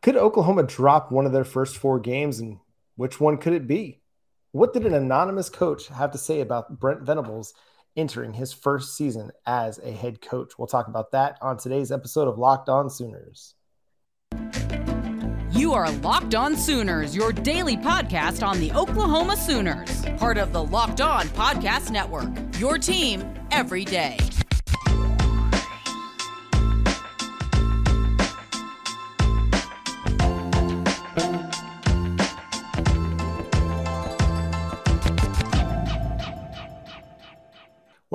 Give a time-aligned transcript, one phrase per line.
[0.00, 2.58] Could Oklahoma drop one of their first four games, and
[2.96, 4.00] which one could it be?
[4.52, 7.52] What did an anonymous coach have to say about Brent Venables
[7.96, 10.52] entering his first season as a head coach?
[10.56, 13.54] We'll talk about that on today's episode of Locked On Sooners.
[15.50, 20.62] You are Locked On Sooners, your daily podcast on the Oklahoma Sooners, part of the
[20.62, 22.28] Locked On Podcast Network.
[22.60, 24.16] Your team every day.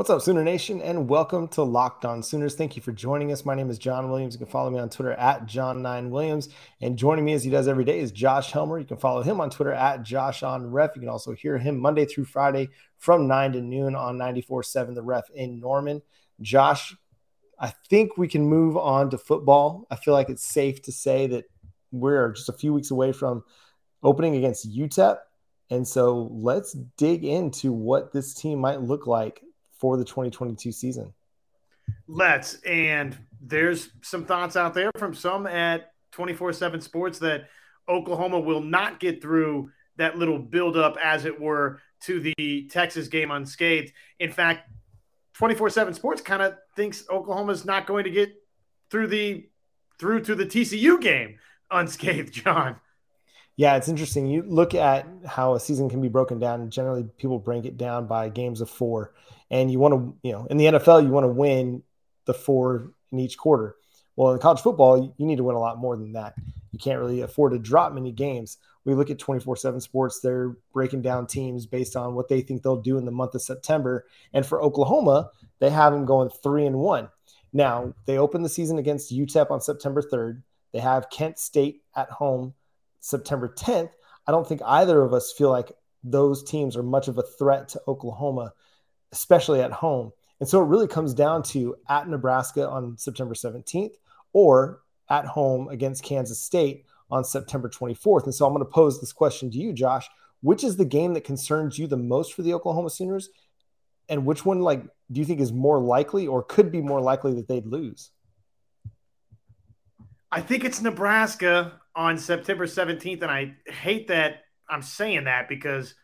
[0.04, 2.56] What's up, Sooner Nation, and welcome to Locked On Sooners.
[2.56, 3.46] Thank you for joining us.
[3.46, 4.34] My name is John Williams.
[4.34, 6.50] You can follow me on Twitter at John9Williams.
[6.82, 8.78] And joining me as he does every day is Josh Helmer.
[8.78, 10.92] You can follow him on Twitter at Josh on Ref.
[10.96, 12.68] You can also hear him Monday through Friday
[12.98, 16.02] from 9 to noon on 94.7 The Ref in Norman.
[16.42, 16.94] Josh,
[17.58, 19.88] I think we can move on to football.
[19.90, 21.46] I feel like it's safe to say that
[21.94, 23.46] we're just a few weeks away from
[24.04, 25.20] opening against UTEP.
[25.70, 29.42] And so let's dig into what this team might look like
[29.84, 31.14] for the 2022 season.
[32.08, 32.54] Let's.
[32.62, 37.50] And there's some thoughts out there from some at 24 7 Sports that
[37.90, 43.30] Oklahoma will not get through that little buildup, as it were, to the Texas game
[43.30, 43.92] unscathed.
[44.22, 44.72] In fact,
[45.34, 48.34] 24 7 Sports kind of thinks Oklahoma's not going to get
[48.90, 49.50] through the
[50.00, 51.40] through to the TCU game
[51.70, 52.78] unscathed, John.
[53.56, 54.28] Yeah, it's interesting.
[54.28, 58.08] You look at how a season can be broken down, generally people break it down
[58.08, 59.14] by games of four.
[59.54, 61.84] And you want to, you know, in the NFL, you want to win
[62.26, 63.76] the four in each quarter.
[64.16, 66.34] Well, in college football, you need to win a lot more than that.
[66.72, 68.58] You can't really afford to drop many games.
[68.86, 72.64] We look at 24 7 sports, they're breaking down teams based on what they think
[72.64, 74.06] they'll do in the month of September.
[74.34, 75.30] And for Oklahoma,
[75.60, 77.10] they have them going three and one.
[77.54, 80.42] Now, they open the season against UTEP on September 3rd.
[80.74, 82.56] They have Kent State at home
[83.04, 83.92] September 10th,
[84.26, 85.74] I don't think either of us feel like
[86.04, 88.54] those teams are much of a threat to Oklahoma,
[89.14, 90.12] especially at home.
[90.40, 93.94] And so it really comes down to at Nebraska on September 17th
[94.34, 98.26] or at home against Kansas State on September 24th.
[98.26, 100.10] And so I'm going to pose this question to you, Josh.
[100.42, 103.30] Which is the game that concerns you the most for the Oklahoma Sooners?
[104.10, 107.34] And which one, like, do you think is more likely or could be more likely
[107.36, 108.12] that they'd lose?
[110.30, 113.22] I think it's Nebraska on September 17th.
[113.22, 115.96] And I hate that I'm saying that because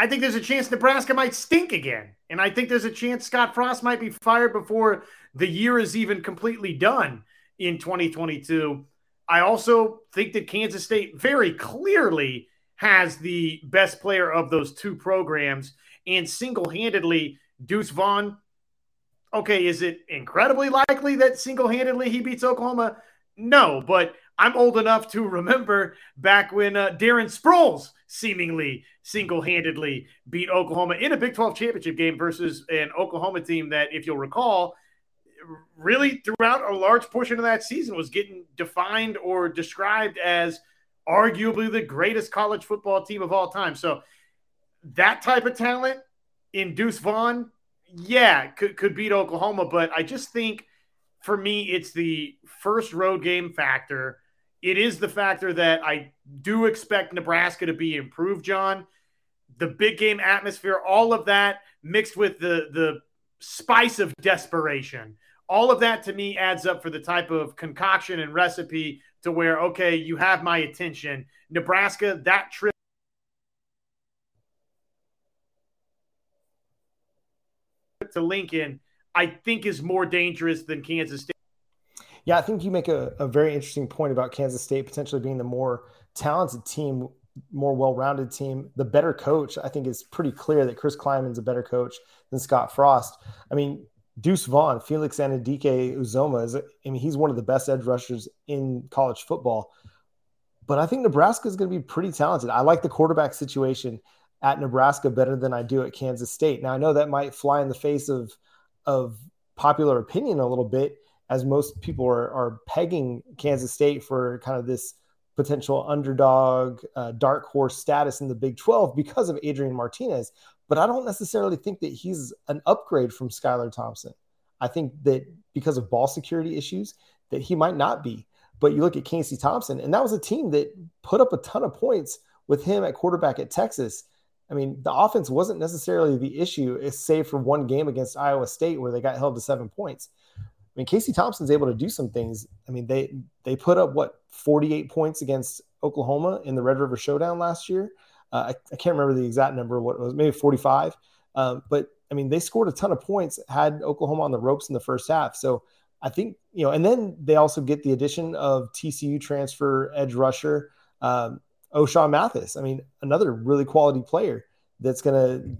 [0.00, 2.14] I think there's a chance Nebraska might stink again.
[2.30, 5.94] And I think there's a chance Scott Frost might be fired before the year is
[5.94, 7.22] even completely done
[7.58, 8.86] in 2022.
[9.28, 14.96] I also think that Kansas State very clearly has the best player of those two
[14.96, 15.74] programs
[16.06, 18.38] and single handedly, Deuce Vaughn.
[19.34, 22.96] Okay, is it incredibly likely that single handedly he beats Oklahoma?
[23.36, 30.04] No, but I'm old enough to remember back when uh, Darren Sproles seemingly single handedly
[30.28, 34.18] beat Oklahoma in a Big 12 championship game versus an Oklahoma team that, if you'll
[34.18, 34.74] recall,
[35.76, 40.58] really throughout a large portion of that season was getting defined or described as
[41.08, 43.76] arguably the greatest college football team of all time.
[43.76, 44.02] So
[44.82, 46.00] that type of talent
[46.52, 47.52] in Deuce Vaughn,
[47.94, 49.66] yeah, could, could beat Oklahoma.
[49.66, 50.66] But I just think
[51.20, 54.18] for me, it's the first road game factor
[54.62, 56.12] it is the factor that I
[56.42, 58.86] do expect Nebraska to be improved, John.
[59.58, 63.00] The big game atmosphere, all of that mixed with the the
[63.40, 65.16] spice of desperation.
[65.48, 69.32] All of that to me adds up for the type of concoction and recipe to
[69.32, 71.26] where okay, you have my attention.
[71.50, 72.72] Nebraska, that trip
[78.12, 78.80] to Lincoln,
[79.14, 81.39] I think is more dangerous than Kansas State.
[82.24, 85.38] Yeah, I think you make a, a very interesting point about Kansas State potentially being
[85.38, 87.08] the more talented team,
[87.52, 88.70] more well-rounded team.
[88.76, 91.94] The better coach, I think, is pretty clear that Chris Klieman's a better coach
[92.30, 93.16] than Scott Frost.
[93.50, 93.86] I mean,
[94.20, 98.28] Deuce Vaughn, Felix Anudike Uzomah is, I mean, he's one of the best edge rushers
[98.46, 99.72] in college football.
[100.66, 102.50] But I think Nebraska is going to be pretty talented.
[102.50, 104.00] I like the quarterback situation
[104.42, 106.62] at Nebraska better than I do at Kansas State.
[106.62, 108.32] Now I know that might fly in the face of
[108.86, 109.18] of
[109.56, 110.96] popular opinion a little bit
[111.30, 114.94] as most people are, are pegging Kansas State for kind of this
[115.36, 120.32] potential underdog, uh, dark horse status in the Big 12 because of Adrian Martinez.
[120.68, 124.12] But I don't necessarily think that he's an upgrade from Skylar Thompson.
[124.60, 125.24] I think that
[125.54, 126.94] because of ball security issues,
[127.30, 128.26] that he might not be.
[128.58, 131.38] But you look at Casey Thompson, and that was a team that put up a
[131.38, 134.04] ton of points with him at quarterback at Texas.
[134.50, 138.80] I mean, the offense wasn't necessarily the issue, save for one game against Iowa State
[138.80, 140.10] where they got held to seven points.
[140.74, 142.46] I mean, Casey Thompson's able to do some things.
[142.68, 143.14] I mean, they
[143.44, 147.90] they put up what 48 points against Oklahoma in the Red River Showdown last year.
[148.32, 150.96] Uh, I, I, can't remember the exact number of what it was, maybe 45.
[151.34, 154.68] Um, but I mean, they scored a ton of points, had Oklahoma on the ropes
[154.68, 155.34] in the first half.
[155.34, 155.64] So
[156.02, 160.14] I think, you know, and then they also get the addition of TCU transfer edge
[160.14, 160.70] rusher,
[161.02, 161.40] um,
[161.74, 162.56] Ochaun Mathis.
[162.56, 164.44] I mean, another really quality player
[164.80, 165.56] that's going to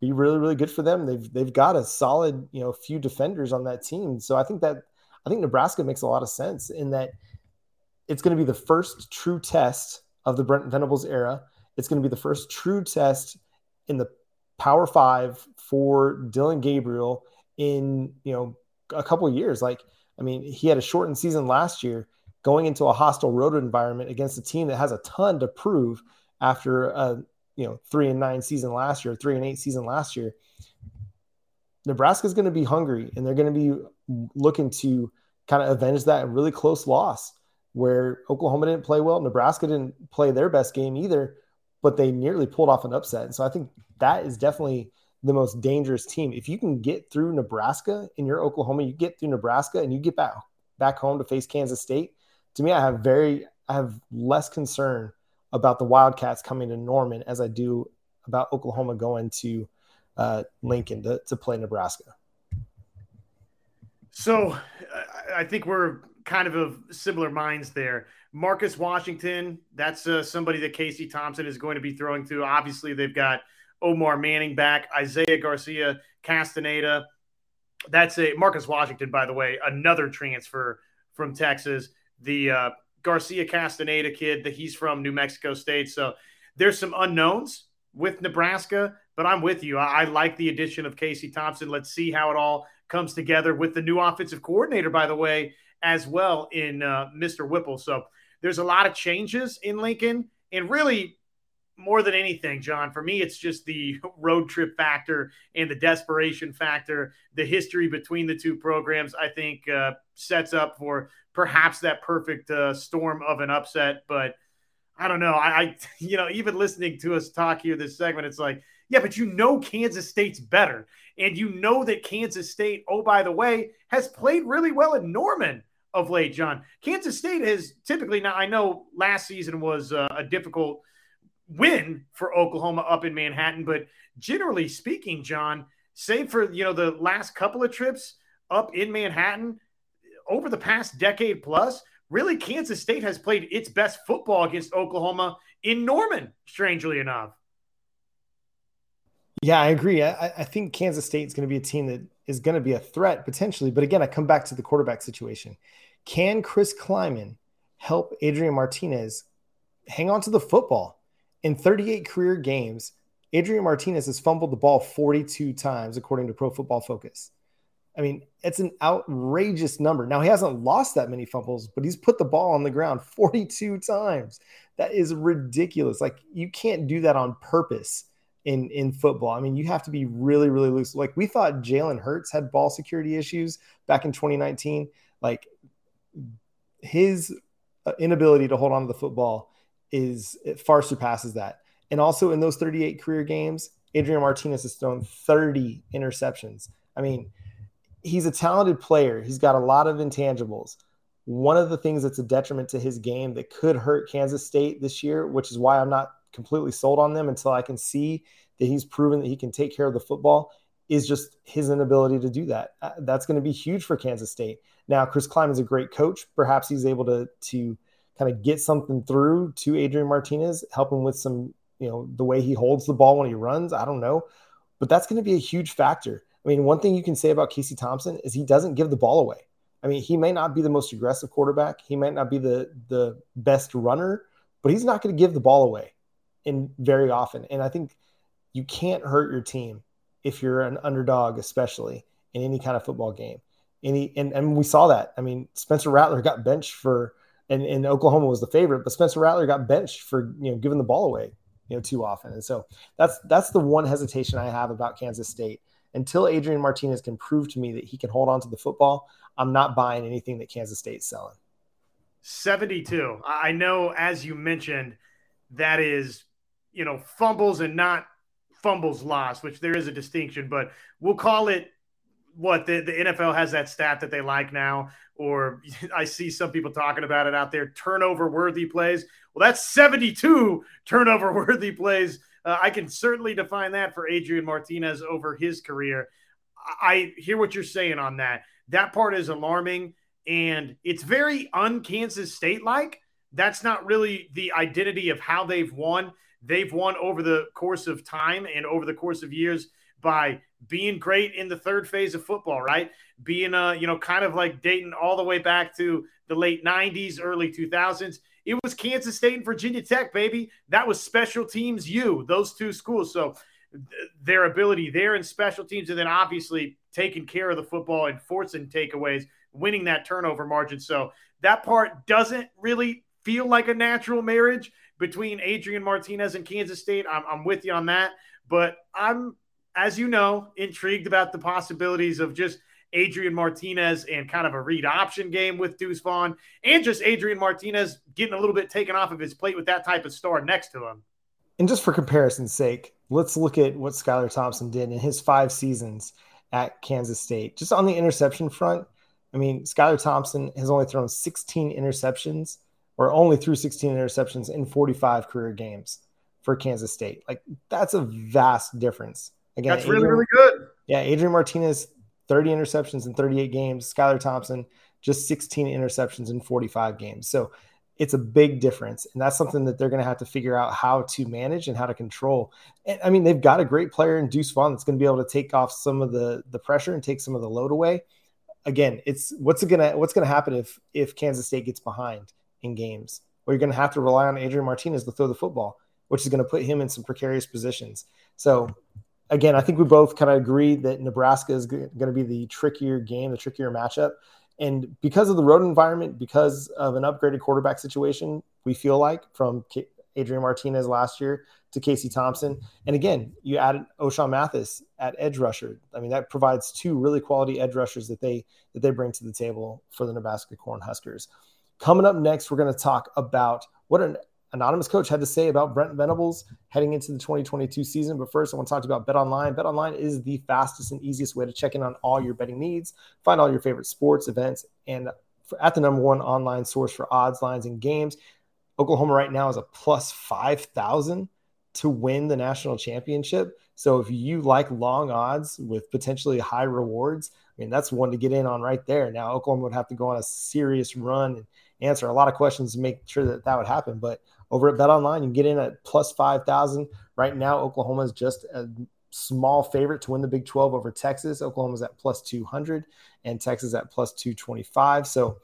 [0.00, 1.06] be really, really good for them.
[1.06, 4.18] They've, they've got a solid, you know, few defenders on that team.
[4.18, 4.78] So I think that,
[5.26, 7.10] I think Nebraska makes a lot of sense in that
[8.08, 11.42] it's going to be the first true test of the Brent Venables era.
[11.76, 13.36] It's going to be the first true test
[13.88, 14.08] in the
[14.58, 17.24] Power Five for Dillon Gabriel
[17.56, 18.56] in you know
[18.92, 19.62] a couple of years.
[19.62, 19.82] Like,
[20.18, 22.08] I mean, he had a shortened season last year,
[22.42, 26.02] going into a hostile road environment against a team that has a ton to prove
[26.40, 27.22] after a
[27.60, 30.34] you know three and nine season last year, three and eight season last year.
[31.86, 35.12] Nebraska's going to be hungry, and they're going to be looking to
[35.46, 37.32] kind of avenge that really close loss
[37.72, 41.36] where Oklahoma didn't play well, Nebraska didn't play their best game either,
[41.82, 43.24] but they nearly pulled off an upset.
[43.24, 44.90] And so I think that is definitely
[45.22, 46.32] the most dangerous team.
[46.32, 50.00] If you can get through Nebraska in your Oklahoma, you get through Nebraska and you
[50.00, 50.32] get back
[50.78, 52.14] back home to face Kansas State.
[52.54, 55.12] To me, I have very I have less concern
[55.52, 57.90] about the Wildcats coming to Norman as I do
[58.26, 59.68] about Oklahoma going to
[60.16, 62.04] uh, Lincoln to, to play Nebraska.
[64.10, 64.56] So
[65.34, 68.06] I think we're kind of of similar minds there.
[68.32, 72.44] Marcus Washington, that's uh, somebody that Casey Thompson is going to be throwing to.
[72.44, 73.40] Obviously, they've got
[73.82, 77.06] Omar Manning back, Isaiah Garcia, Castaneda.
[77.88, 80.80] That's a Marcus Washington, by the way, another transfer
[81.12, 81.88] from Texas.
[82.20, 82.70] The uh,
[83.02, 85.88] Garcia Castaneda kid, that he's from New Mexico State.
[85.88, 86.14] So
[86.56, 87.64] there's some unknowns
[87.94, 89.78] with Nebraska, but I'm with you.
[89.78, 91.68] I, I like the addition of Casey Thompson.
[91.68, 95.54] Let's see how it all comes together with the new offensive coordinator, by the way,
[95.82, 97.48] as well in uh, Mr.
[97.48, 97.78] Whipple.
[97.78, 98.04] So
[98.42, 100.28] there's a lot of changes in Lincoln.
[100.52, 101.18] And really,
[101.76, 106.52] more than anything, John, for me, it's just the road trip factor and the desperation
[106.52, 107.14] factor.
[107.34, 112.50] The history between the two programs, I think, uh, sets up for perhaps that perfect
[112.50, 114.04] uh, storm of an upset.
[114.08, 114.34] But
[114.98, 115.32] I don't know.
[115.32, 119.00] I, I, you know, even listening to us talk here this segment, it's like, yeah,
[119.00, 120.86] but you know, Kansas State's better.
[121.16, 125.12] And you know that Kansas State, oh, by the way, has played really well in
[125.12, 125.62] Norman
[125.92, 126.62] of late, John.
[126.82, 128.34] Kansas State has typically now.
[128.34, 130.82] I know last season was uh, a difficult
[131.48, 133.86] win for Oklahoma up in Manhattan, but
[134.18, 138.14] generally speaking, John, save for you know the last couple of trips
[138.50, 139.60] up in Manhattan
[140.30, 145.36] over the past decade plus, really Kansas State has played its best football against Oklahoma
[145.62, 146.32] in Norman.
[146.46, 147.32] Strangely enough.
[149.42, 150.02] Yeah, I agree.
[150.02, 152.60] I, I think Kansas State is going to be a team that is going to
[152.60, 153.70] be a threat potentially.
[153.70, 155.56] But again, I come back to the quarterback situation.
[156.04, 157.36] Can Chris Klieman
[157.78, 159.24] help Adrian Martinez
[159.88, 161.00] hang on to the football?
[161.42, 162.92] In 38 career games,
[163.32, 167.30] Adrian Martinez has fumbled the ball 42 times, according to Pro Football Focus.
[168.00, 170.06] I mean, it's an outrageous number.
[170.06, 173.02] Now, he hasn't lost that many fumbles, but he's put the ball on the ground
[173.16, 174.40] 42 times.
[174.78, 176.00] That is ridiculous.
[176.00, 178.06] Like, you can't do that on purpose
[178.46, 179.36] in in football.
[179.36, 180.94] I mean, you have to be really, really loose.
[180.94, 184.88] Like we thought Jalen Hurts had ball security issues back in 2019.
[185.20, 185.46] Like
[186.80, 187.38] his
[187.84, 189.52] uh, inability to hold on to the football
[189.92, 191.58] is far surpasses that.
[191.90, 196.70] And also in those 38 career games, Adrian Martinez has thrown 30 interceptions.
[196.96, 197.30] I mean,
[198.02, 199.22] he's a talented player.
[199.22, 200.76] He's got a lot of intangibles.
[201.24, 204.80] One of the things that's a detriment to his game that could hurt Kansas State
[204.80, 208.24] this year, which is why I'm not completely sold on them until I can see
[208.58, 210.52] that he's proven that he can take care of the football
[210.88, 212.70] is just his inability to do that.
[212.82, 214.58] Uh, that's going to be huge for Kansas State.
[214.88, 216.26] Now, Chris Klieman is a great coach.
[216.34, 217.78] Perhaps he's able to to
[218.18, 222.24] kind of get something through to Adrian Martinez, help him with some, you know, the
[222.24, 223.72] way he holds the ball when he runs.
[223.72, 224.24] I don't know,
[224.78, 226.24] but that's going to be a huge factor.
[226.44, 228.96] I mean, one thing you can say about Casey Thompson is he doesn't give the
[228.96, 229.46] ball away.
[229.82, 232.70] I mean, he may not be the most aggressive quarterback, he might not be the
[232.88, 234.24] the best runner,
[234.62, 235.92] but he's not going to give the ball away
[236.44, 237.46] in very often.
[237.50, 237.96] And I think
[238.52, 239.82] you can't hurt your team
[240.22, 242.04] if you're an underdog, especially
[242.34, 243.40] in any kind of football game.
[243.82, 245.14] Any and, and we saw that.
[245.16, 247.14] I mean, Spencer Rattler got benched for
[247.48, 250.78] and, and Oklahoma was the favorite, but Spencer Rattler got benched for you know giving
[250.78, 251.32] the ball away,
[251.68, 252.32] you know, too often.
[252.32, 252.66] And so
[252.96, 255.60] that's that's the one hesitation I have about Kansas State.
[255.94, 259.08] Until Adrian Martinez can prove to me that he can hold on to the football,
[259.36, 261.34] I'm not buying anything that Kansas State's selling.
[262.22, 263.20] 72.
[263.26, 264.96] I know, as you mentioned,
[265.52, 266.24] that is
[266.72, 268.06] you know, fumbles and not
[268.62, 271.70] fumbles lost, which there is a distinction, but we'll call it
[272.36, 275.62] what the, the NFL has that stat that they like now, or
[275.96, 279.04] I see some people talking about it out there turnover worthy plays.
[279.34, 282.20] Well, that's 72 turnover worthy plays.
[282.44, 286.08] Uh, I can certainly define that for Adrian Martinez over his career.
[286.80, 288.42] I hear what you're saying on that.
[288.68, 289.94] That part is alarming
[290.26, 293.00] and it's very un Kansas State like.
[293.32, 296.12] That's not really the identity of how they've won.
[296.42, 299.68] They've won over the course of time and over the course of years
[300.00, 302.90] by being great in the third phase of football, right?
[303.22, 306.64] Being, uh, you know, kind of like Dayton all the way back to the late
[306.64, 308.18] 90s, early 2000s.
[308.44, 310.50] It was Kansas State and Virginia Tech, baby.
[310.68, 313.12] That was special teams you, those two schools.
[313.12, 313.34] So
[314.22, 318.20] their ability there in special teams, and then obviously taking care of the football and
[318.20, 320.80] forcing takeaways, winning that turnover margin.
[320.80, 326.80] So that part doesn't really feel like a natural marriage between Adrian Martinez and Kansas
[326.80, 327.06] State.
[327.10, 328.12] I'm, I'm with you on that.
[328.48, 329.36] But I'm
[329.76, 332.58] as you know, intrigued about the possibilities of just
[332.92, 337.38] Adrian Martinez and kind of a read option game with Deuce Vaughn, and just Adrian
[337.38, 340.44] Martinez getting a little bit taken off of his plate with that type of star
[340.44, 341.02] next to him.
[341.58, 345.52] And just for comparison's sake, let's look at what Skylar Thompson did in his five
[345.52, 346.14] seasons
[346.52, 347.56] at Kansas State.
[347.56, 348.86] Just on the interception front,
[349.32, 352.58] I mean, Skylar Thompson has only thrown 16 interceptions
[352.96, 355.98] or only threw 16 interceptions in 45 career games
[356.42, 357.22] for Kansas State.
[357.28, 359.32] Like, that's a vast difference.
[359.56, 360.66] Again, that's Adrian, really, really good.
[360.86, 361.88] Yeah, Adrian Martinez,
[362.30, 363.92] 30 interceptions in 38 games.
[363.92, 364.64] Skylar Thompson,
[365.00, 367.26] just 16 interceptions in 45 games.
[367.26, 367.50] So
[367.96, 369.04] it's a big difference.
[369.12, 371.76] And that's something that they're going to have to figure out how to manage and
[371.76, 372.52] how to control.
[372.86, 375.06] And I mean, they've got a great player in Deuce Vaughn that's going to be
[375.06, 377.72] able to take off some of the, the pressure and take some of the load
[377.72, 378.04] away.
[378.64, 382.32] Again, it's what's going to what's to happen if if Kansas State gets behind
[382.62, 385.34] in games, where you're going to have to rely on Adrian Martinez to throw the
[385.34, 388.04] football, which is going to put him in some precarious positions.
[388.36, 388.68] So
[389.30, 392.46] again, I think we both kind of agree that Nebraska is going to be the
[392.46, 394.12] trickier game, the trickier matchup.
[394.58, 399.22] And because of the road environment, because of an upgraded quarterback situation, we feel like
[399.32, 399.64] from
[400.16, 402.60] Adrian Martinez last year to Casey Thompson.
[402.86, 405.80] And again, you added Ochaun Mathis at edge rusher.
[405.94, 408.44] I mean, that provides two really quality edge rushers that they
[408.74, 411.28] that they bring to the table for the Nebraska Cornhuskers.
[411.78, 414.16] Coming up next, we're going to talk about what an
[414.52, 418.18] anonymous coach had to say about Brent Venables heading into the 2022 season.
[418.18, 419.54] But first, I want to talk to you about Bet Online.
[419.54, 422.58] Bet Online is the fastest and easiest way to check in on all your betting
[422.58, 425.08] needs, find all your favorite sports events, and
[425.60, 428.16] at the number one online source for odds, lines, and games.
[428.78, 431.28] Oklahoma right now is a plus 5,000
[431.72, 433.58] to win the national championship.
[433.74, 438.16] So if you like long odds with potentially high rewards, I mean, that's one to
[438.16, 439.10] get in on right there.
[439.10, 441.46] Now, Oklahoma would have to go on a serious run and
[441.80, 443.98] answer a lot of questions to make sure that that would happen.
[443.98, 445.22] But over at Bet Online.
[445.22, 446.88] You can get in at plus 5,000.
[447.16, 448.68] Right now, Oklahoma is just a
[449.10, 451.42] small favorite to win the Big 12 over Texas.
[451.42, 452.84] Oklahoma's at plus 200
[453.24, 455.06] and Texas at plus 225.
[455.06, 455.38] So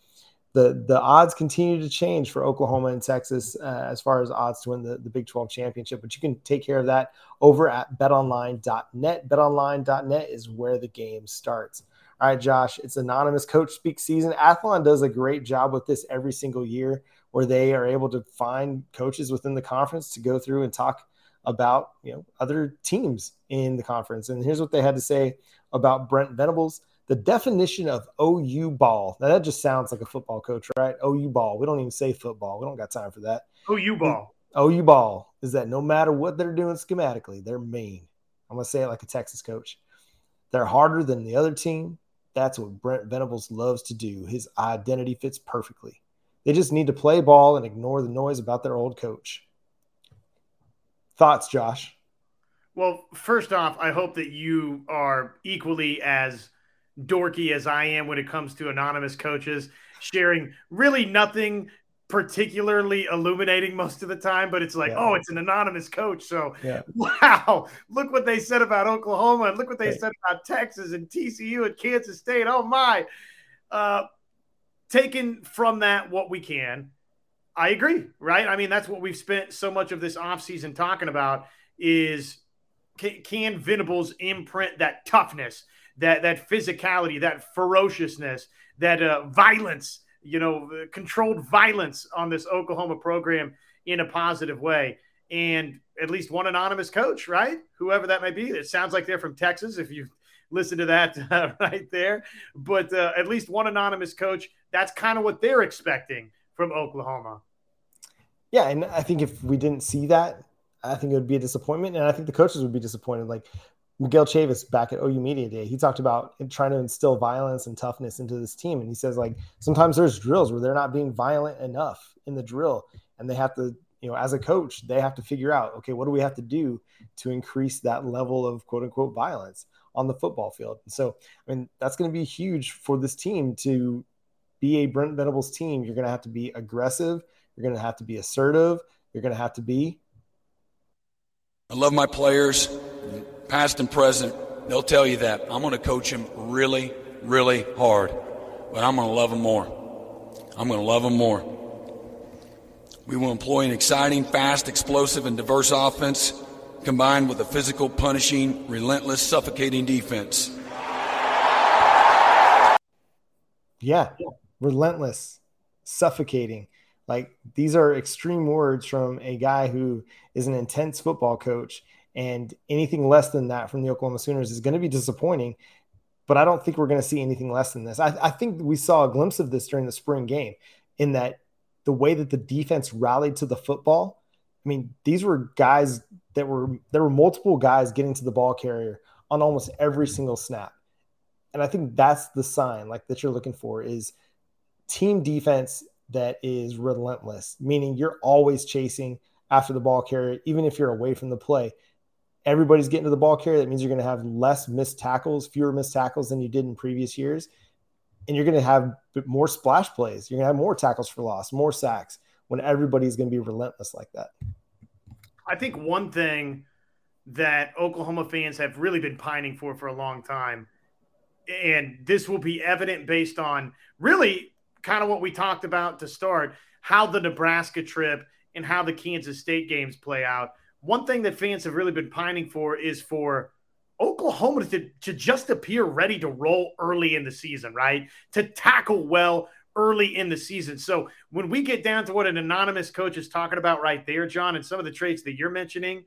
[0.52, 4.62] the, the odds continue to change for Oklahoma and Texas uh, as far as odds
[4.62, 6.00] to win the, the Big 12 championship.
[6.00, 9.28] But you can take care of that over at betonline.net.
[9.28, 11.82] Betonline.net is where the game starts.
[12.18, 14.32] All right, Josh, it's anonymous coach speak season.
[14.32, 17.02] Athlon does a great job with this every single year
[17.36, 21.06] where they are able to find coaches within the conference to go through and talk
[21.44, 24.30] about you know other teams in the conference.
[24.30, 25.36] And here's what they had to say
[25.70, 26.80] about Brent Venables.
[27.08, 29.18] The definition of OU ball.
[29.20, 30.94] Now that just sounds like a football coach, right?
[31.04, 31.58] OU ball.
[31.58, 32.58] We don't even say football.
[32.58, 33.42] We don't got time for that.
[33.70, 34.34] OU ball.
[34.58, 38.08] OU ball is that no matter what they're doing schematically, they're mean.
[38.48, 39.78] I'm gonna say it like a Texas coach.
[40.52, 41.98] They're harder than the other team.
[42.32, 44.24] That's what Brent Venables loves to do.
[44.24, 46.00] His identity fits perfectly.
[46.46, 49.44] They just need to play ball and ignore the noise about their old coach.
[51.18, 51.96] Thoughts, Josh?
[52.76, 56.50] Well, first off, I hope that you are equally as
[57.04, 61.68] dorky as I am when it comes to anonymous coaches, sharing really nothing
[62.06, 64.98] particularly illuminating most of the time, but it's like, yeah.
[65.00, 66.22] oh, it's an anonymous coach.
[66.22, 66.82] So, yeah.
[66.94, 69.98] wow, look what they said about Oklahoma and look what they right.
[69.98, 72.46] said about Texas and TCU and Kansas State.
[72.46, 73.04] Oh, my.
[73.72, 74.04] Uh,
[74.90, 76.90] taken from that what we can.
[77.56, 78.46] I agree, right?
[78.46, 81.46] I mean, that's what we've spent so much of this offseason talking about
[81.78, 82.38] is
[82.98, 85.64] can, can Venables imprint that toughness,
[85.98, 88.46] that that physicality, that ferociousness,
[88.78, 93.54] that uh, violence, you know, controlled violence on this Oklahoma program
[93.86, 94.98] in a positive way.
[95.30, 97.58] And at least one anonymous coach, right?
[97.78, 98.50] Whoever that may be.
[98.50, 99.78] It sounds like they're from Texas.
[99.78, 100.08] If you
[100.50, 102.24] listen to that uh, right there,
[102.54, 107.42] but uh, at least one anonymous coach that's kind of what they're expecting from Oklahoma.
[108.52, 110.42] Yeah, and I think if we didn't see that,
[110.82, 113.26] I think it would be a disappointment, and I think the coaches would be disappointed.
[113.26, 113.46] Like
[113.98, 117.76] Miguel Chavis back at OU Media Day, he talked about trying to instill violence and
[117.76, 118.80] toughness into this team.
[118.80, 122.42] And he says, like, sometimes there's drills where they're not being violent enough in the
[122.42, 122.84] drill.
[123.18, 125.94] And they have to, you know, as a coach, they have to figure out, okay,
[125.94, 126.80] what do we have to do
[127.16, 130.78] to increase that level of quote unquote violence on the football field?
[130.84, 131.16] And so,
[131.48, 134.04] I mean, that's going to be huge for this team to
[134.60, 135.84] be a Brent Venables team.
[135.84, 137.22] You're going to have to be aggressive.
[137.56, 138.78] You're going to have to be assertive.
[139.12, 139.98] You're going to have to be.
[141.70, 142.68] I love my players
[143.48, 144.34] past and present,
[144.68, 145.42] they'll tell you that.
[145.50, 148.12] I'm going to coach them really, really hard,
[148.72, 149.66] but I'm going to love them more.
[150.56, 151.52] I'm going to love them more.
[153.06, 156.32] We will employ an exciting, fast, explosive, and diverse offense
[156.84, 160.50] combined with a physical, punishing, relentless, suffocating defense.
[163.80, 164.10] Yeah,
[164.60, 165.40] relentless,
[165.84, 166.68] suffocating.
[167.08, 171.84] Like these are extreme words from a guy who is an intense football coach
[172.14, 175.54] and anything less than that from the Oklahoma Sooners is going to be disappointing.
[176.26, 178.00] But I don't think we're going to see anything less than this.
[178.00, 180.54] I, I think we saw a glimpse of this during the spring game
[180.98, 181.38] in that
[181.84, 184.22] the way that the defense rallied to the football.
[184.64, 186.00] I mean, these were guys
[186.34, 190.36] that were there were multiple guys getting to the ball carrier on almost every single
[190.36, 190.72] snap.
[191.54, 194.12] And I think that's the sign like that you're looking for is
[194.88, 199.18] team defense that is relentless, meaning you're always chasing
[199.50, 201.72] after the ball carrier, even if you're away from the play
[202.46, 203.58] everybody's getting to the ball carrier.
[203.58, 206.64] That means you're going to have less missed tackles, fewer missed tackles than you did
[206.64, 207.48] in previous years.
[208.28, 208.94] And you're going to have
[209.26, 210.30] more splash plays.
[210.30, 213.40] You're going to have more tackles for loss, more sacks when everybody's going to be
[213.40, 214.28] relentless like that.
[215.46, 216.64] I think one thing
[217.26, 220.68] that Oklahoma fans have really been pining for for a long time,
[221.48, 224.52] and this will be evident based on really
[224.86, 228.92] kind of what we talked about to start, how the Nebraska trip and how the
[228.92, 230.52] Kansas State games play out
[230.86, 233.50] one thing that fans have really been pining for is for
[234.00, 238.08] Oklahoma to, to just appear ready to roll early in the season, right?
[238.32, 240.78] To tackle well early in the season.
[240.78, 244.26] So when we get down to what an anonymous coach is talking about right there,
[244.26, 246.04] John, and some of the traits that you're mentioning,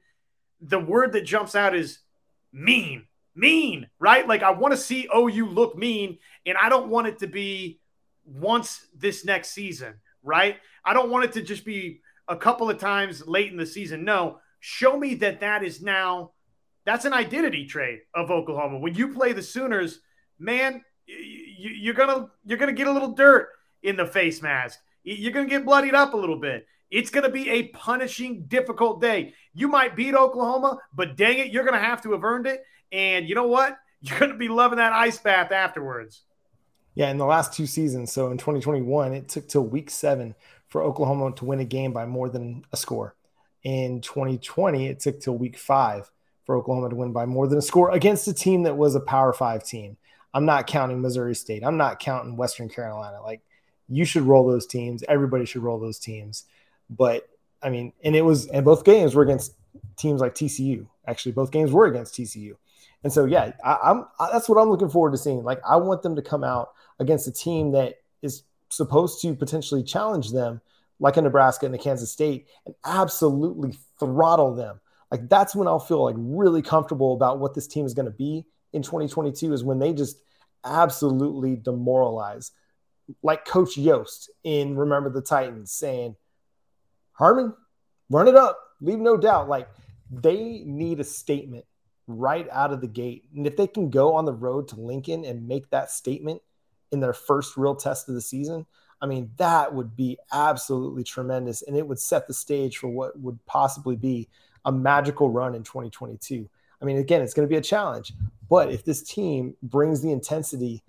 [0.61, 1.99] the word that jumps out is
[2.53, 4.27] mean, mean, right?
[4.27, 7.79] Like I want to see OU look mean, and I don't want it to be
[8.29, 10.57] once this next season, right?
[10.85, 14.05] I don't want it to just be a couple of times late in the season.
[14.05, 16.31] No, show me that that is now
[16.85, 18.79] that's an identity trait of Oklahoma.
[18.79, 19.99] When you play the Sooners,
[20.39, 23.49] man, you, are gonna you're gonna get a little dirt
[23.83, 24.79] in the face mask.
[25.03, 26.65] You're gonna get bloodied up a little bit.
[26.91, 29.33] It's gonna be a punishing, difficult day.
[29.53, 32.63] You might beat Oklahoma, but dang it, you're gonna have to have earned it.
[32.91, 33.77] And you know what?
[34.01, 36.23] You're gonna be loving that ice bath afterwards.
[36.95, 40.35] Yeah, in the last two seasons, so in 2021, it took till week seven
[40.67, 43.15] for Oklahoma to win a game by more than a score
[43.63, 46.09] in 2020, it took till week five
[46.45, 48.99] for Oklahoma to win by more than a score against a team that was a
[48.99, 49.97] Power Five team.
[50.33, 51.63] I'm not counting Missouri State.
[51.63, 53.21] I'm not counting Western Carolina.
[53.21, 53.41] Like
[53.87, 55.03] you should roll those teams.
[55.07, 56.45] Everybody should roll those teams.
[56.89, 57.27] But
[57.61, 59.53] I mean, and it was, and both games were against
[59.97, 60.87] teams like TCU.
[61.05, 62.55] Actually, both games were against TCU.
[63.03, 65.43] And so, yeah, I, am that's what I'm looking forward to seeing.
[65.43, 69.83] Like, I want them to come out against a team that is supposed to potentially
[69.83, 70.61] challenge them
[70.99, 74.79] like a Nebraska and a Kansas State and absolutely throttle them.
[75.11, 78.11] Like that's when I'll feel like really comfortable about what this team is going to
[78.11, 80.17] be in 2022 is when they just
[80.63, 82.51] absolutely demoralize.
[83.23, 86.15] Like Coach Yoast in Remember the Titans saying,
[87.13, 87.53] Harmon,
[88.09, 89.49] run it up, leave no doubt.
[89.49, 89.67] Like
[90.11, 91.65] they need a statement
[92.07, 93.25] right out of the gate.
[93.35, 96.41] And if they can go on the road to Lincoln and make that statement
[96.91, 98.65] in their first real test of the season,
[99.01, 101.61] I mean, that would be absolutely tremendous.
[101.61, 104.27] And it would set the stage for what would possibly be
[104.65, 106.49] a magical run in 2022.
[106.81, 108.13] I mean, again, it's going to be a challenge.
[108.49, 110.83] But if this team brings the intensity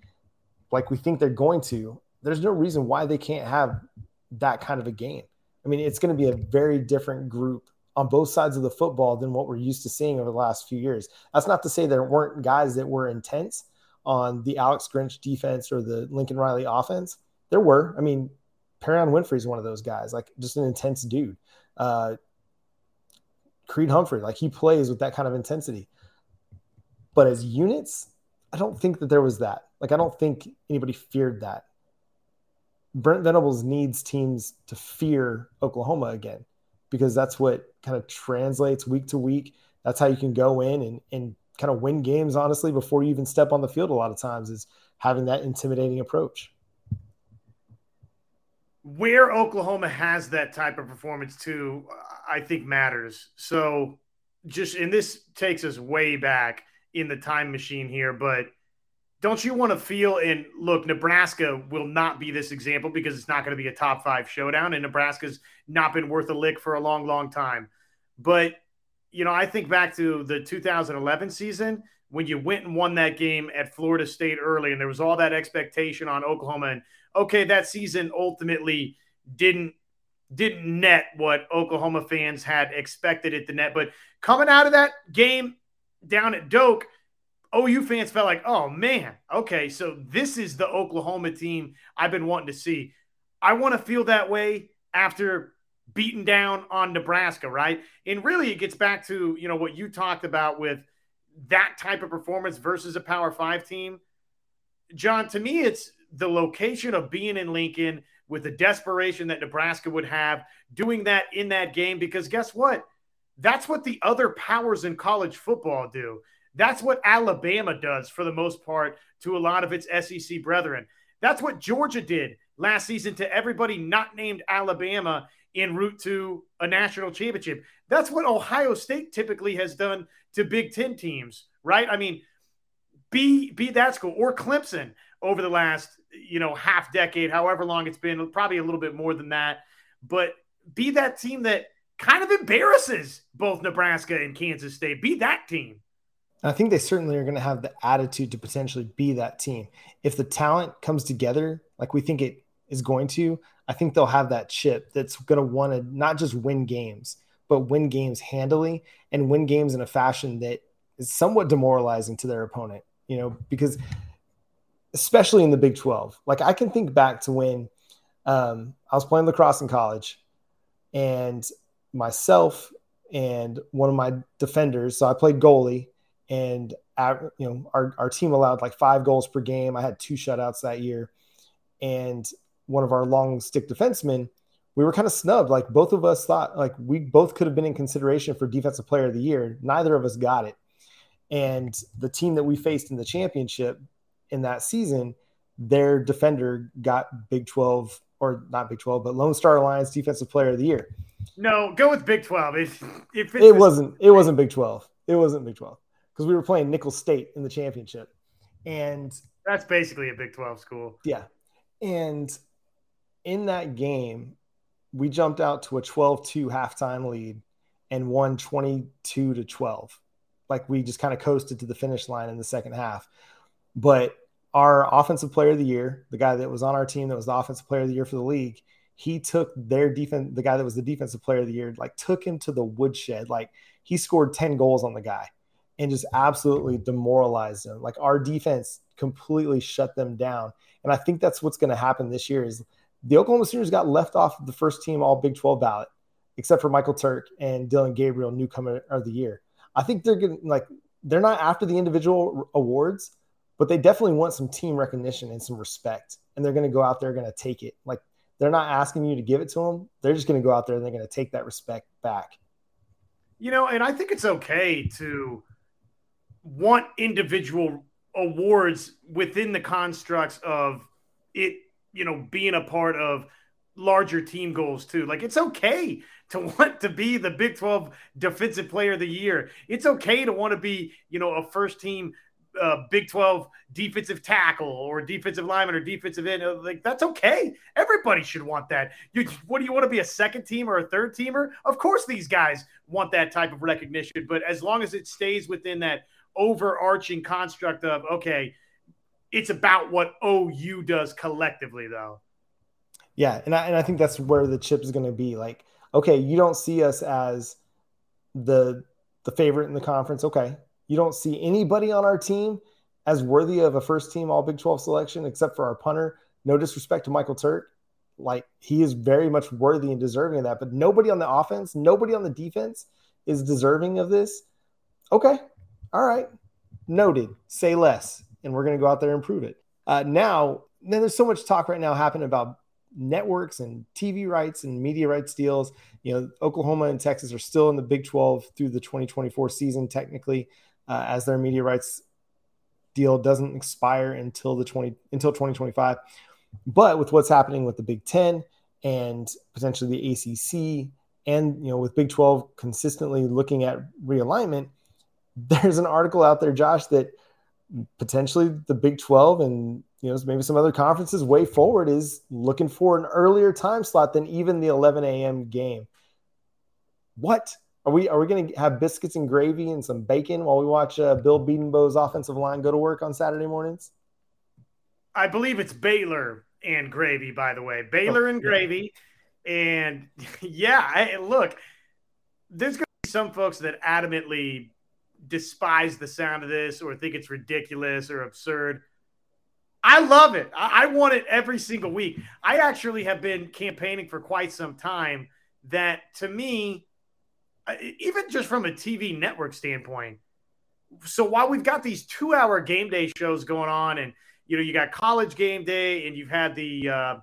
[0.71, 3.81] like we think they're going to, there's no reason why they can't have
[4.31, 5.23] that kind of a game.
[5.65, 8.69] I mean, it's going to be a very different group on both sides of the
[8.69, 11.09] football than what we're used to seeing over the last few years.
[11.33, 13.65] That's not to say there weren't guys that were intense
[14.05, 17.17] on the Alex Grinch defense or the Lincoln Riley offense
[17.51, 17.93] there were.
[17.97, 18.31] I mean,
[18.81, 21.37] Perrion Winfrey is one of those guys, like just an intense dude.
[21.77, 22.15] Uh,
[23.67, 25.87] Creed Humphrey, like he plays with that kind of intensity.
[27.13, 28.09] But as units,
[28.51, 29.63] I don't think that there was that.
[29.79, 31.65] Like, I don't think anybody feared that.
[32.95, 36.45] Brent Venables needs teams to fear Oklahoma again
[36.89, 39.55] because that's what kind of translates week to week.
[39.83, 43.09] That's how you can go in and, and kind of win games, honestly, before you
[43.11, 46.51] even step on the field a lot of times is having that intimidating approach
[48.83, 51.85] where Oklahoma has that type of performance too,
[52.29, 53.29] I think matters.
[53.35, 53.99] So
[54.47, 58.47] just and this takes us way back in the time machine here, but
[59.21, 63.27] don't you want to feel and look, Nebraska will not be this example because it's
[63.27, 66.59] not going to be a top five showdown, and Nebraska's not been worth a lick
[66.59, 67.69] for a long, long time.
[68.17, 68.55] But,
[69.11, 73.17] you know, I think back to the 2011 season when you went and won that
[73.17, 76.67] game at Florida State early, and there was all that expectation on Oklahoma.
[76.67, 76.81] And
[77.15, 78.97] okay, that season ultimately
[79.35, 79.73] didn't
[80.33, 83.73] didn't net what Oklahoma fans had expected it to net.
[83.73, 83.89] But
[84.21, 85.55] coming out of that game
[86.07, 86.85] down at Doak,
[87.55, 92.27] OU fans felt like, oh man, okay, so this is the Oklahoma team I've been
[92.27, 92.93] wanting to see.
[93.41, 95.53] I want to feel that way after
[95.93, 97.81] beating down on Nebraska, right?
[98.05, 100.79] And really, it gets back to you know what you talked about with
[101.47, 103.99] that type of performance versus a Power Five team.
[104.95, 109.89] John, to me, it's the location of being in Lincoln with the desperation that Nebraska
[109.89, 111.99] would have doing that in that game.
[111.99, 112.85] Because guess what?
[113.37, 116.21] That's what the other powers in college football do.
[116.55, 120.85] That's what Alabama does for the most part to a lot of its SEC brethren.
[121.21, 126.67] That's what Georgia did last season to everybody not named Alabama en route to a
[126.67, 127.63] national championship.
[127.89, 131.87] That's what Ohio State typically has done to Big Ten teams, right?
[131.89, 132.21] I mean,
[133.11, 137.87] be be that school or Clemson over the last you know half decade, however long
[137.87, 139.59] it's been, probably a little bit more than that.
[140.07, 140.33] But
[140.73, 145.01] be that team that kind of embarrasses both Nebraska and Kansas State.
[145.01, 145.81] Be that team.
[146.43, 149.67] I think they certainly are going to have the attitude to potentially be that team.
[150.01, 153.39] If the talent comes together like we think it is going to,
[153.71, 157.15] I think they'll have that chip that's going to want to not just win games,
[157.47, 160.61] but win games handily and win games in a fashion that
[160.97, 163.77] is somewhat demoralizing to their opponent, you know, because
[164.93, 167.69] especially in the Big 12, like I can think back to when
[168.25, 170.19] um, I was playing lacrosse in college
[170.93, 171.47] and
[171.93, 172.73] myself
[173.13, 175.87] and one of my defenders, so I played goalie
[176.29, 176.73] and
[177.37, 179.77] you know our, our team allowed like five goals per game.
[179.77, 181.09] I had two shutouts that year.
[181.81, 182.29] And
[182.71, 184.29] one of our long stick defensemen
[184.75, 187.55] we were kind of snubbed like both of us thought like we both could have
[187.55, 190.55] been in consideration for defensive player of the year neither of us got it
[191.29, 193.79] and the team that we faced in the championship
[194.29, 195.13] in that season
[195.57, 200.49] their defender got big 12 or not big 12 but lone star alliance defensive player
[200.49, 200.95] of the year
[201.37, 205.45] no go with big 12 if, if it wasn't it wasn't big 12 it wasn't
[205.45, 205.77] big 12
[206.13, 208.13] because we were playing Nicholls State in the championship.
[208.65, 209.11] And
[209.45, 210.99] that's basically a Big 12 school.
[211.03, 211.23] Yeah.
[211.81, 212.37] And
[213.23, 214.37] in that game,
[214.93, 217.41] we jumped out to a 12 2 halftime lead
[217.89, 219.99] and won 22 to 12.
[220.49, 223.07] Like we just kind of coasted to the finish line in the second half.
[223.75, 224.15] But
[224.53, 227.27] our offensive player of the year, the guy that was on our team that was
[227.27, 228.61] the offensive player of the year for the league,
[228.95, 231.95] he took their defense, the guy that was the defensive player of the year, like
[231.95, 233.29] took him to the woodshed.
[233.29, 233.49] Like
[233.83, 235.27] he scored 10 goals on the guy
[235.79, 237.81] and just absolutely demoralized them.
[237.81, 240.51] Like our defense completely shut them down.
[240.83, 242.63] And I think that's what's going to happen this year is
[243.03, 245.87] the Oklahoma Sooners got left off the first team all Big 12 ballot,
[246.37, 249.41] except for Michael Turk and Dillon Gabriel, newcomer of the year.
[249.75, 250.65] I think they're to like
[251.03, 253.11] they're not after the individual awards,
[253.57, 256.17] but they definitely want some team recognition and some respect.
[256.35, 257.75] And they're going to go out there going to take it.
[257.85, 257.99] Like
[258.39, 259.89] they're not asking you to give it to them.
[260.01, 262.31] They're just going to go out there and they're going to take that respect back.
[263.39, 265.43] You know, and I think it's okay to
[266.43, 267.85] want individual
[268.15, 270.87] awards within the constructs of
[271.33, 271.55] it,
[271.93, 273.25] you know, being a part of
[273.75, 275.05] larger team goals too.
[275.05, 279.49] Like it's okay to want to be the Big 12 defensive player of the year.
[279.67, 282.13] It's okay to want to be, you know, a first team
[282.59, 286.43] uh, Big 12 defensive tackle or defensive lineman or defensive end.
[286.63, 287.53] Like that's okay.
[287.75, 288.91] Everybody should want that.
[289.13, 291.51] You, what do you want to be a second team or a third teamer?
[291.65, 295.47] Of course, these guys want that type of recognition, but as long as it stays
[295.47, 298.53] within that overarching construct of okay,
[299.31, 302.21] it's about what OU does collectively, though.
[303.15, 305.35] Yeah, and I, and I think that's where the chip is going to be.
[305.35, 307.55] Like, okay, you don't see us as
[308.35, 308.83] the
[309.23, 310.23] the favorite in the conference.
[310.23, 310.55] Okay,
[310.87, 312.59] you don't see anybody on our team
[313.05, 316.17] as worthy of a first team All Big Twelve selection, except for our punter.
[316.45, 317.69] No disrespect to Michael Turk,
[318.17, 320.59] like he is very much worthy and deserving of that.
[320.59, 322.87] But nobody on the offense, nobody on the defense
[323.25, 324.41] is deserving of this.
[325.11, 325.37] Okay,
[325.93, 326.27] all right,
[326.87, 327.29] noted.
[327.47, 329.57] Say less, and we're going to go out there and prove it.
[329.87, 332.57] Uh, now, then there's so much talk right now happening about
[332.95, 335.71] networks and TV rights and media rights deals.
[336.03, 339.87] You know, Oklahoma and Texas are still in the Big 12 through the 2024 season,
[339.87, 340.49] technically,
[340.87, 342.01] uh, as their media rights
[342.93, 345.97] deal doesn't expire until the 20 until 2025.
[346.67, 348.43] But with what's happening with the Big 10
[348.83, 350.91] and potentially the ACC,
[351.25, 354.69] and you know, with Big 12 consistently looking at realignment,
[355.35, 357.11] there's an article out there, Josh, that
[357.97, 362.67] potentially the Big 12 and you know maybe some other conferences way forward is looking
[362.67, 365.49] for an earlier time slot than even the 11 a.m.
[365.49, 365.87] game.
[367.15, 367.55] What
[367.85, 368.09] are we?
[368.09, 371.15] Are we going to have biscuits and gravy and some bacon while we watch uh,
[371.15, 373.91] Bill Bedenbaugh's offensive line go to work on Saturday mornings?
[375.13, 377.31] I believe it's Baylor and gravy.
[377.31, 378.93] By the way, Baylor oh, and gravy,
[379.45, 380.07] and
[380.41, 381.55] yeah, I, look,
[382.49, 384.69] there's going to be some folks that adamantly
[385.27, 388.81] despise the sound of this or think it's ridiculous or absurd.
[389.83, 390.51] I love it.
[390.55, 392.19] I, I want it every single week.
[392.43, 395.27] I actually have been campaigning for quite some time
[395.69, 396.87] that to me,
[397.67, 400.19] uh, even just from a TV network standpoint,
[401.05, 404.13] so while we've got these two hour game day shows going on and
[404.47, 407.15] you know you got college game day and you've had the uh,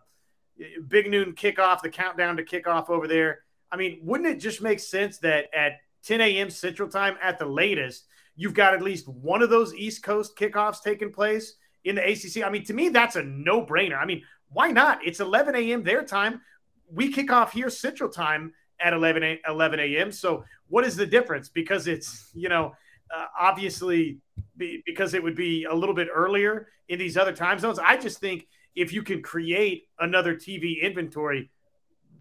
[0.89, 4.81] big noon kickoff the countdown to kickoff over there i mean wouldn't it just make
[4.81, 5.73] sense that at
[6.05, 6.51] 10 a.m.
[6.51, 8.07] Central Time at the latest,
[8.37, 12.45] you've got at least one of those East Coast kickoffs taking place in the ACC.
[12.45, 13.99] I mean, to me, that's a no brainer.
[13.99, 15.01] I mean, why not?
[15.05, 15.83] It's 11 a.m.
[15.83, 16.41] their time.
[16.91, 20.13] We kick off here Central Time at 11 a, 11 a.m.
[20.13, 21.49] So, what is the difference?
[21.49, 22.75] Because it's, you know,
[23.15, 24.19] uh, obviously
[24.57, 27.79] be, because it would be a little bit earlier in these other time zones.
[27.79, 31.51] I just think if you can create another TV inventory,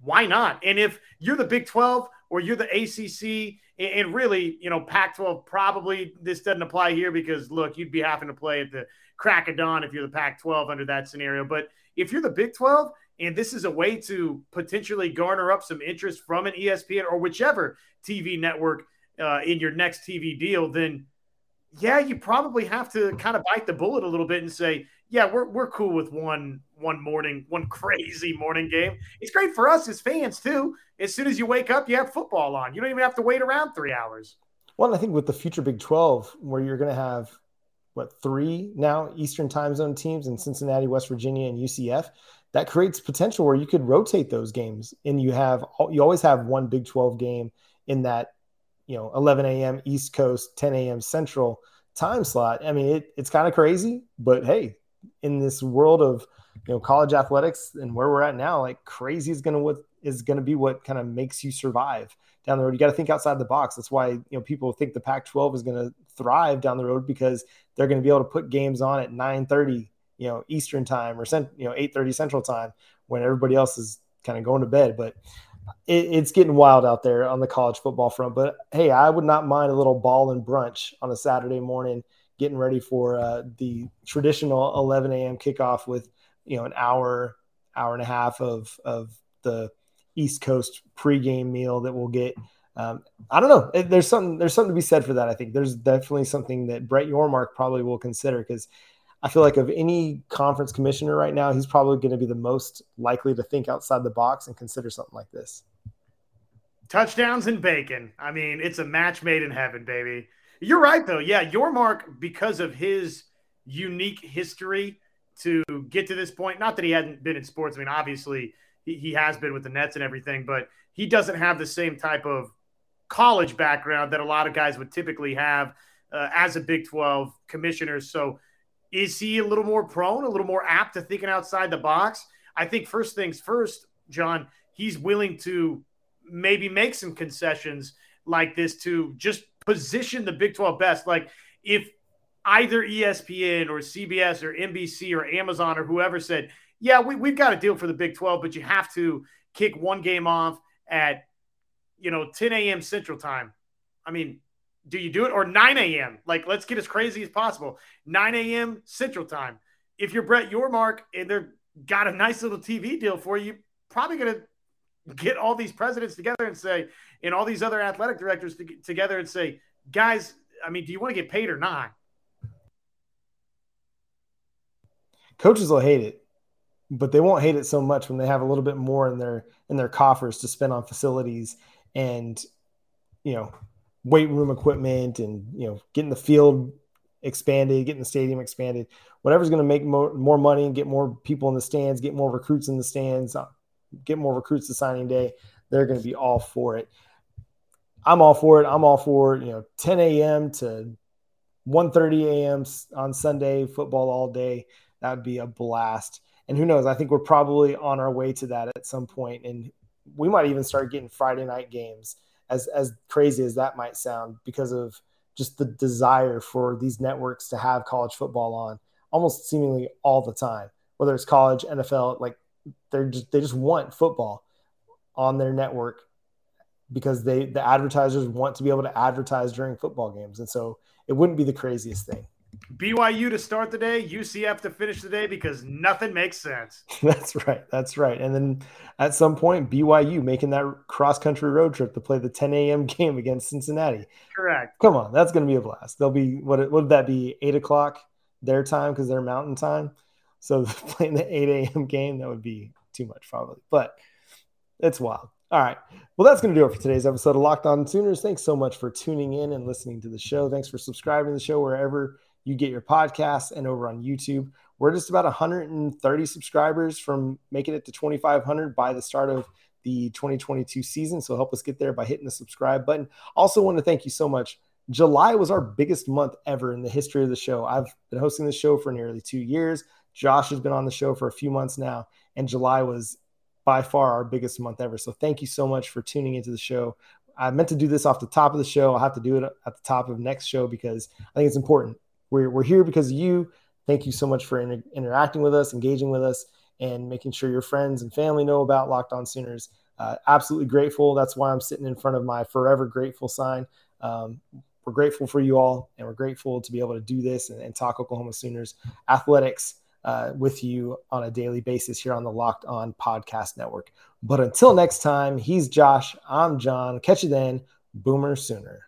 [0.02, 0.62] why not?
[0.64, 5.16] And if you're the Big 12 or you're the ACC and really, you know, Pac
[5.16, 8.86] 12 probably this doesn't apply here because look, you'd be having to play at the
[9.18, 11.44] crack of dawn if you're the Pac 12 under that scenario.
[11.44, 15.64] But if you're the Big 12 and this is a way to potentially garner up
[15.64, 18.84] some interest from an ESPN or whichever TV network
[19.20, 21.06] uh, in your next TV deal, then
[21.80, 24.88] yeah, you probably have to kind of bite the bullet a little bit and say,
[25.10, 28.98] yeah, we're, we're cool with one one morning, one crazy morning game.
[29.22, 30.76] It's great for us as fans too.
[31.00, 32.74] As soon as you wake up, you have football on.
[32.74, 34.38] You don't even have to wait around three hours.
[34.78, 37.32] Well, I think with the future Big Twelve, where you're going to have
[37.94, 42.10] what three now Eastern Time Zone teams in Cincinnati, West Virginia, and UCF,
[42.54, 46.46] that creates potential where you could rotate those games, and you have you always have
[46.46, 47.52] one Big Twelve game
[47.88, 48.34] in that
[48.88, 49.82] you know 11 a.m.
[49.86, 51.02] East Coast, 10 a.m.
[51.02, 51.60] Central
[51.96, 52.66] time slot.
[52.66, 54.76] I mean, it, it's kind of crazy, but hey,
[55.22, 56.26] in this world of
[56.68, 60.22] you know college athletics and where we're at now, like crazy is gonna what is
[60.22, 62.74] gonna be what kind of makes you survive down the road.
[62.74, 63.76] You got to think outside the box.
[63.76, 67.44] That's why you know people think the Pac-12 is gonna thrive down the road because
[67.76, 71.26] they're gonna be able to put games on at 9:30, you know Eastern time or
[71.58, 72.74] you know 8:30 Central time
[73.08, 74.96] when everybody else is kind of going to bed.
[74.98, 75.16] But
[75.88, 78.36] it, it's getting wild out there on the college football front.
[78.36, 82.04] But hey, I would not mind a little ball and brunch on a Saturday morning
[82.38, 85.38] getting ready for uh, the traditional 11 a.m.
[85.38, 86.10] kickoff with
[86.46, 87.36] you know an hour,
[87.76, 89.12] hour and a half of of
[89.44, 89.70] the
[90.16, 92.36] East Coast pregame meal that we'll get.
[92.76, 93.72] Um, I don't know.
[93.82, 95.30] There's something there's something to be said for that.
[95.30, 98.68] I think there's definitely something that Brett Yormark probably will consider because
[99.28, 102.34] I feel like of any conference commissioner right now, he's probably going to be the
[102.34, 105.64] most likely to think outside the box and consider something like this.
[106.88, 108.14] Touchdowns and bacon.
[108.18, 110.30] I mean, it's a match made in heaven, baby.
[110.62, 111.20] You're right, though.
[111.20, 113.26] Yeah, Yormark, because of his
[113.66, 115.02] unique history
[115.42, 117.76] to get to this point, not that he hadn't been in sports.
[117.76, 118.54] I mean, obviously,
[118.86, 121.98] he, he has been with the Nets and everything, but he doesn't have the same
[121.98, 122.50] type of
[123.10, 125.74] college background that a lot of guys would typically have
[126.14, 128.00] uh, as a Big 12 commissioner.
[128.00, 128.40] So,
[128.92, 132.26] is he a little more prone, a little more apt to thinking outside the box?
[132.56, 135.84] I think first things first, John, he's willing to
[136.24, 137.94] maybe make some concessions
[138.26, 141.08] like this to just position the Big 12 best.
[141.08, 141.30] Like
[141.64, 141.90] if
[142.46, 147.54] either ESPN or CBS or NBC or Amazon or whoever said, yeah, we, we've got
[147.54, 151.26] a deal for the Big 12, but you have to kick one game off at,
[152.00, 152.82] you know, 10 a.m.
[152.82, 153.54] Central Time.
[154.06, 154.40] I mean,
[154.88, 156.20] do you do it or 9 a.m.?
[156.26, 157.80] Like, let's get as crazy as possible.
[158.06, 158.82] 9 a.m.
[158.86, 159.60] Central Time.
[159.98, 163.58] If you're Brett Yormark and they're got a nice little TV deal for you,
[163.90, 166.88] probably going to get all these presidents together and say,
[167.24, 170.34] and all these other athletic directors to together and say, guys,
[170.66, 171.92] I mean, do you want to get paid or not?
[175.38, 176.24] Coaches will hate it,
[176.90, 179.20] but they won't hate it so much when they have a little bit more in
[179.20, 181.58] their in their coffers to spend on facilities
[181.94, 182.44] and
[183.24, 183.54] you know
[184.08, 186.72] weight room equipment and you know getting the field
[187.22, 188.88] expanded, getting the stadium expanded,
[189.22, 192.14] whatever's going to make more, more money and get more people in the stands, get
[192.14, 193.46] more recruits in the stands, uh,
[194.06, 195.34] get more recruits to signing day,
[195.70, 196.90] they're going to be all for it.
[198.06, 198.66] I'm all for it.
[198.66, 200.52] I'm all for you know 10 a.m.
[200.52, 200.96] to
[201.68, 202.66] 1:30 a.m.
[202.96, 204.66] on Sunday football all day.
[205.02, 206.22] That would be a blast.
[206.48, 206.86] And who knows?
[206.86, 209.70] I think we're probably on our way to that at some point, and
[210.16, 212.16] we might even start getting Friday night games.
[212.50, 215.00] As as crazy as that might sound, because of
[215.36, 218.80] just the desire for these networks to have college football on
[219.12, 222.38] almost seemingly all the time, whether it's college, NFL, like
[222.92, 224.44] they're just, they just want football
[225.16, 226.02] on their network
[226.92, 230.78] because they the advertisers want to be able to advertise during football games, and so
[231.08, 232.26] it wouldn't be the craziest thing.
[232.76, 236.84] BYU to start the day, UCF to finish the day because nothing makes sense.
[237.02, 237.64] that's right.
[237.72, 238.20] That's right.
[238.20, 238.62] And then
[239.00, 242.86] at some point, BYU making that cross country road trip to play the 10 a.m.
[242.86, 244.06] game against Cincinnati.
[244.36, 244.80] Correct.
[244.80, 246.00] Come on, that's going to be a blast.
[246.00, 246.72] They'll be what?
[246.72, 247.36] Would that be?
[247.42, 248.00] Eight o'clock
[248.42, 249.92] their time because they're Mountain time.
[250.40, 251.86] So playing the 8 a.m.
[251.86, 253.96] game that would be too much probably, but
[254.80, 255.30] it's wild.
[255.50, 255.78] All right.
[256.18, 258.22] Well, that's going to do it for today's episode of Locked On Sooners.
[258.22, 260.50] Thanks so much for tuning in and listening to the show.
[260.50, 264.50] Thanks for subscribing to the show wherever you get your podcasts and over on YouTube.
[264.80, 269.46] We're just about 130 subscribers from making it to 2,500 by the start of
[269.84, 271.20] the 2022 season.
[271.20, 273.10] So help us get there by hitting the subscribe button.
[273.36, 274.60] Also, want to thank you so much.
[274.90, 277.66] July was our biggest month ever in the history of the show.
[277.66, 279.84] I've been hosting the show for nearly two years.
[280.14, 282.08] Josh has been on the show for a few months now,
[282.38, 283.18] and July was
[283.66, 284.98] by far our biggest month ever.
[284.98, 286.96] So thank you so much for tuning into the show.
[287.38, 288.94] I meant to do this off the top of the show.
[288.94, 291.58] I'll have to do it at the top of next show because I think it's
[291.58, 291.98] important.
[292.30, 293.52] We're, we're here because of you.
[293.86, 296.46] Thank you so much for inter- interacting with us, engaging with us,
[296.80, 299.70] and making sure your friends and family know about Locked On Sooners.
[299.98, 301.16] Uh, absolutely grateful.
[301.16, 303.66] That's why I'm sitting in front of my forever grateful sign.
[304.02, 304.40] Um,
[304.86, 307.62] we're grateful for you all, and we're grateful to be able to do this and,
[307.62, 308.76] and talk Oklahoma Sooners
[309.10, 313.92] athletics uh, with you on a daily basis here on the Locked On Podcast Network.
[314.24, 316.16] But until next time, he's Josh.
[316.30, 317.00] I'm John.
[317.00, 317.62] Catch you then.
[317.94, 318.82] Boomer Sooner.